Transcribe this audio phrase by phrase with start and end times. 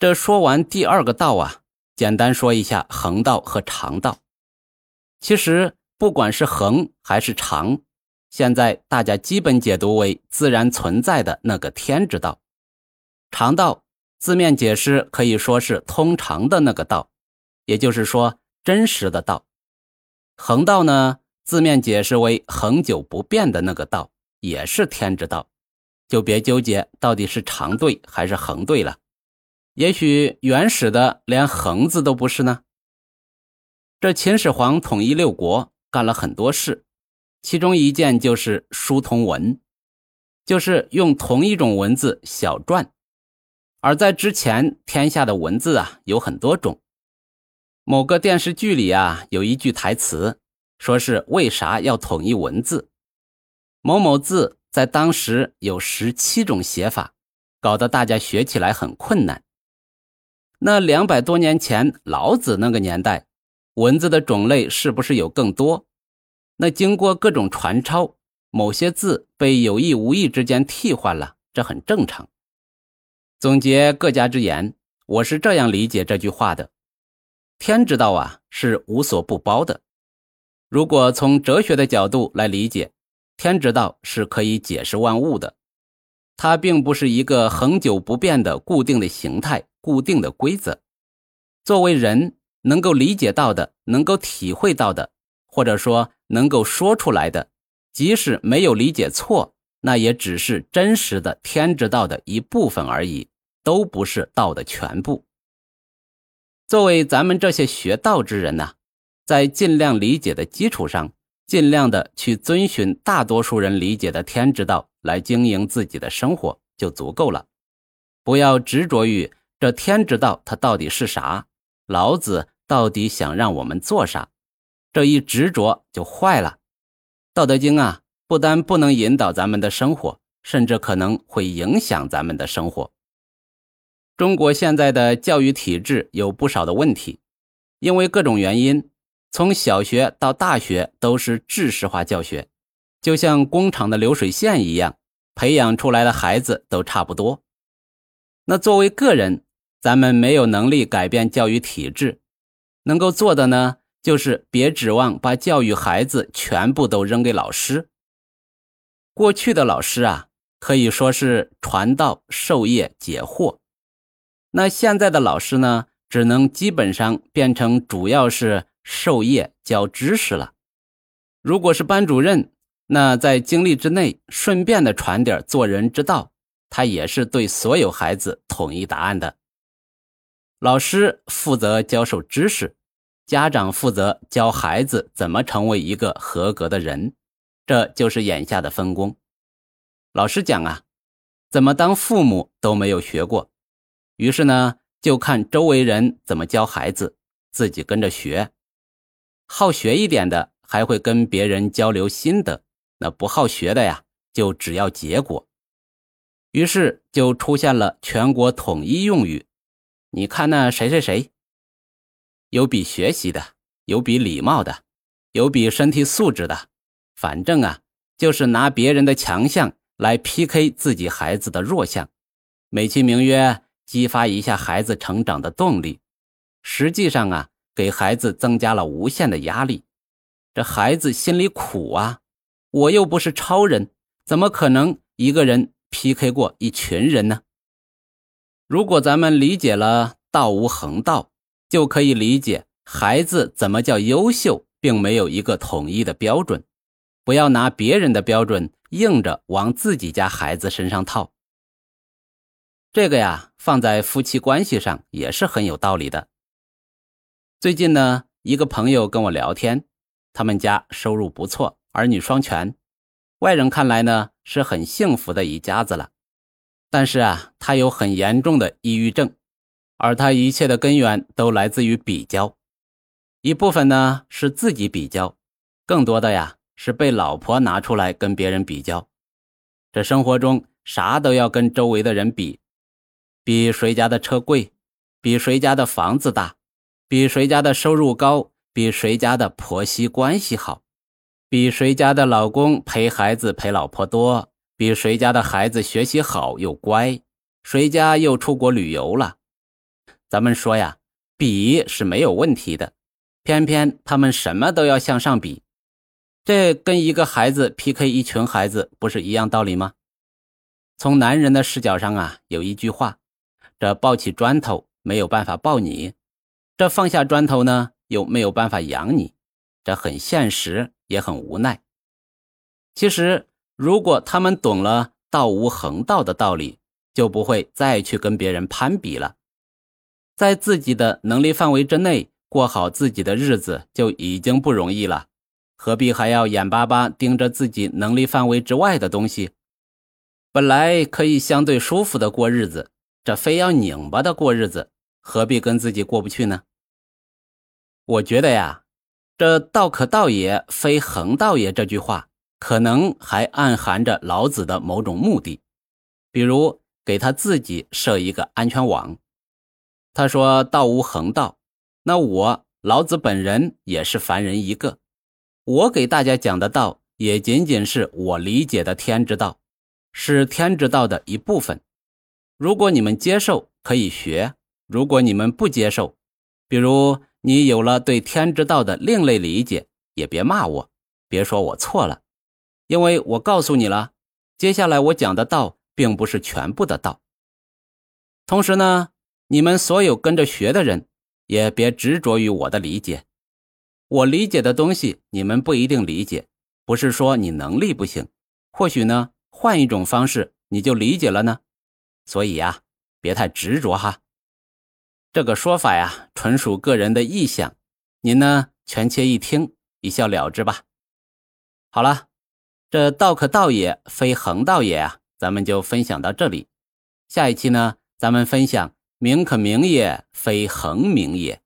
[0.00, 1.62] 这说完第二个道啊，
[1.96, 4.18] 简单说一下横道和长道。
[5.18, 7.80] 其实不管是横还是长，
[8.30, 12.38] 现在大家基本解读为自然存在的那个天之道。
[13.32, 13.82] 长道
[14.20, 17.10] 字面解释可以说是通常的那个道，
[17.64, 19.46] 也就是说真实的道。
[20.36, 25.48] 横道呢，字面解释为恒久不变的那个道，也是天之道。
[26.06, 28.96] 就别纠结到底是长对还是横对了。
[29.78, 32.62] 也许原始的连横字都不是呢。
[34.00, 36.84] 这秦始皇统一六国干了很多事，
[37.42, 39.60] 其中一件就是书同文，
[40.44, 42.88] 就是用同一种文字小篆。
[43.78, 46.80] 而在之前，天下的文字啊有很多种。
[47.84, 50.40] 某个电视剧里啊有一句台词，
[50.80, 52.90] 说是为啥要统一文字？
[53.82, 57.14] 某某字在当时有十七种写法，
[57.60, 59.44] 搞得大家学起来很困难。
[60.60, 63.26] 那两百多年前，老子那个年代，
[63.74, 65.86] 文字的种类是不是有更多？
[66.56, 68.16] 那经过各种传抄，
[68.50, 72.28] 某些字被有意无意之间替换了，这很正常。
[73.38, 74.74] 总结各家之言，
[75.06, 76.70] 我是这样理解这句话的：
[77.60, 79.80] 天之道啊，是无所不包的。
[80.68, 82.90] 如果从哲学的角度来理解，
[83.36, 85.54] 天之道是可以解释万物的，
[86.36, 89.62] 它并不是一个恒久不变的固定的形态。
[89.88, 90.82] 固定的规则，
[91.64, 95.12] 作为人能够理解到的、能够体会到的，
[95.46, 97.48] 或者说能够说出来的，
[97.94, 103.30] 即使没有理解错，那也只是真实的天之道的一部分而已，
[103.64, 105.24] 都不是道的全部。
[106.66, 108.74] 作为咱们这些学道之人呢，
[109.24, 111.10] 在尽量理解的基础上，
[111.46, 117.46] 尽量的去遵循大多数人理解的天之道来经营自己的生活就足够了，
[118.22, 119.32] 不要执着于。
[119.60, 121.46] 这天知道，它到底是啥？
[121.86, 124.28] 老子到底想让我们做啥？
[124.92, 126.58] 这一执着就坏了。
[127.34, 132.92] 道德经啊，不但不能引导咱们的生活，甚至可能会影响咱们的生活。
[134.16, 137.18] 中国现在的教育体制有不少的问题，
[137.80, 138.90] 因为各种原因，
[139.32, 142.48] 从小学到大学都是知识化教学，
[143.00, 144.96] 就像工厂的流水线一样，
[145.34, 147.42] 培养出来的孩子都差不多。
[148.46, 149.44] 那作为个人，
[149.80, 152.20] 咱们没有能力改变教育体制，
[152.84, 157.88] 能够做的呢，就是别指望把教育孩子全部都扔给老师。
[159.14, 160.28] 过去的老师啊，
[160.58, 163.58] 可以说是传道授业解惑，
[164.50, 170.54] 那现在的老师呢，只能基本上变成主要是授业教知识了。
[171.42, 172.52] 如果是班主任，
[172.86, 176.32] 那在经历之内顺便的传点做人之道，
[176.70, 179.36] 他也是对所有孩子统一答案的。
[180.60, 182.74] 老师负责教授知识，
[183.26, 187.14] 家长负责教孩子怎么成为一个合格的人，
[187.64, 189.16] 这就是眼下的分工。
[190.12, 190.82] 老师讲啊，
[191.48, 193.52] 怎么当父母都没有学过，
[194.16, 197.16] 于是呢，就看周围人怎么教孩子，
[197.52, 198.50] 自己跟着学。
[199.46, 202.64] 好学一点的还会跟别人交流心得，
[202.98, 204.02] 那不好学的呀，
[204.32, 205.46] 就只要结果。
[206.50, 209.46] 于是就出现了全国统一用语。
[210.10, 211.30] 你看那谁谁谁，
[212.48, 213.48] 有比学习的，
[213.84, 214.84] 有比礼貌的，
[215.32, 216.68] 有比身体素质的，
[217.14, 217.80] 反正啊，
[218.16, 222.08] 就是拿别人的强项来 PK 自己孩子的弱项，
[222.70, 226.00] 美其名曰激发一下孩子成长的动力，
[226.62, 229.84] 实际上啊，给孩子增加了无限的压力，
[230.54, 232.20] 这孩子心里苦啊！
[232.70, 233.90] 我又不是超人，
[234.24, 237.42] 怎么可能一个人 PK 过一群人呢？
[238.68, 241.30] 如果咱们理解了“道无恒道”，
[241.70, 246.62] 就可以理解孩子怎么叫优秀，并没有一个统一的标准。
[247.24, 251.32] 不要拿别人的标准硬着往自己家孩子身上套。
[252.92, 256.28] 这个呀，放在夫妻关系上也是很有道理的。
[257.60, 259.86] 最近呢，一个朋友跟我聊天，
[260.34, 262.74] 他们家收入不错，儿女双全，
[263.38, 266.10] 外人看来呢是很幸福的一家子了。
[266.90, 269.34] 但是啊，他有很严重的抑郁症，
[269.98, 272.56] 而他一切的根源都来自于比较，
[273.42, 275.36] 一部分呢是自己比较，
[275.86, 279.08] 更多的呀是被老婆拿出来跟别人比较。
[279.92, 282.60] 这生活中啥都要跟周围的人比，
[283.44, 284.72] 比谁家的车贵，
[285.20, 286.56] 比谁家的房子大，
[287.06, 290.82] 比谁家的收入高，比谁家的婆媳关系好，
[291.48, 294.50] 比谁家的老公陪孩子陪老婆多。
[294.78, 297.20] 比谁家的孩子学习好又乖，
[297.64, 299.38] 谁家又出国旅游了，
[300.28, 300.98] 咱们说呀，
[301.36, 302.92] 比是没有问题的，
[303.42, 305.64] 偏偏他们什么都要向上比，
[306.44, 309.94] 这跟一个孩子 PK 一群孩子不是一样道理吗？
[310.96, 313.18] 从男人的视角上啊，有一句话：
[313.80, 316.12] 这抱起砖头没有办法抱你，
[316.76, 319.34] 这放下砖头呢又没有办法养你，
[319.82, 321.82] 这很现实也很无奈。
[322.94, 323.47] 其实，
[323.78, 326.80] 如果他们懂了道无横道的道理，
[327.14, 329.36] 就不会再去跟别人攀比了，
[330.36, 335.28] 在自己的能力范围之内过好自己的日子就已经不容易了，
[335.76, 339.50] 何必还要眼巴巴盯着自己能力范围之外的东西？
[340.50, 342.90] 本来可以相对舒服的过日子，
[343.22, 344.90] 这非要拧巴的过日子，
[345.20, 346.64] 何必跟自己过不去呢？
[348.06, 348.82] 我觉得呀，
[349.36, 352.28] 这“道可道也，非恒道也”这句话。
[352.58, 355.60] 可能还暗含着老子的某种目的，
[356.32, 359.16] 比如给他自己设一个安全网。
[360.12, 361.56] 他说：“道无恒道。”
[362.04, 364.98] 那我老子本人也是凡人一个，
[365.64, 369.58] 我给大家讲的道也仅仅是我理解的天之道，
[370.12, 371.80] 是天之道的一部分。
[372.56, 374.54] 如果你们接受，可以学；
[374.86, 376.16] 如果你们不接受，
[376.66, 380.90] 比如你有了对天之道的另类理解，也别骂我，
[381.28, 382.22] 别说我错了。
[382.88, 384.12] 因为我告诉你了，
[384.56, 387.20] 接下来我讲的道并不是全部的道。
[388.46, 389.10] 同时呢，
[389.48, 391.06] 你们所有跟着学的人，
[391.46, 393.26] 也别执着于我的理解。
[394.08, 396.48] 我理解的东西，你们不一定理解，
[396.86, 398.26] 不是说你能力不行，
[398.72, 401.60] 或许呢，换一种方式你就理解了呢。
[402.24, 402.80] 所以呀，
[403.20, 404.20] 别太执着哈。
[405.30, 407.76] 这个说法呀，纯属个人的意向，
[408.22, 410.84] 您呢，全切一听，一笑了之吧。
[411.90, 412.28] 好了。
[412.90, 415.16] 这道可道也，非恒道也啊！
[415.36, 416.68] 咱们就分享到这里。
[417.28, 421.60] 下一期呢，咱们分享名可名也，非恒名也。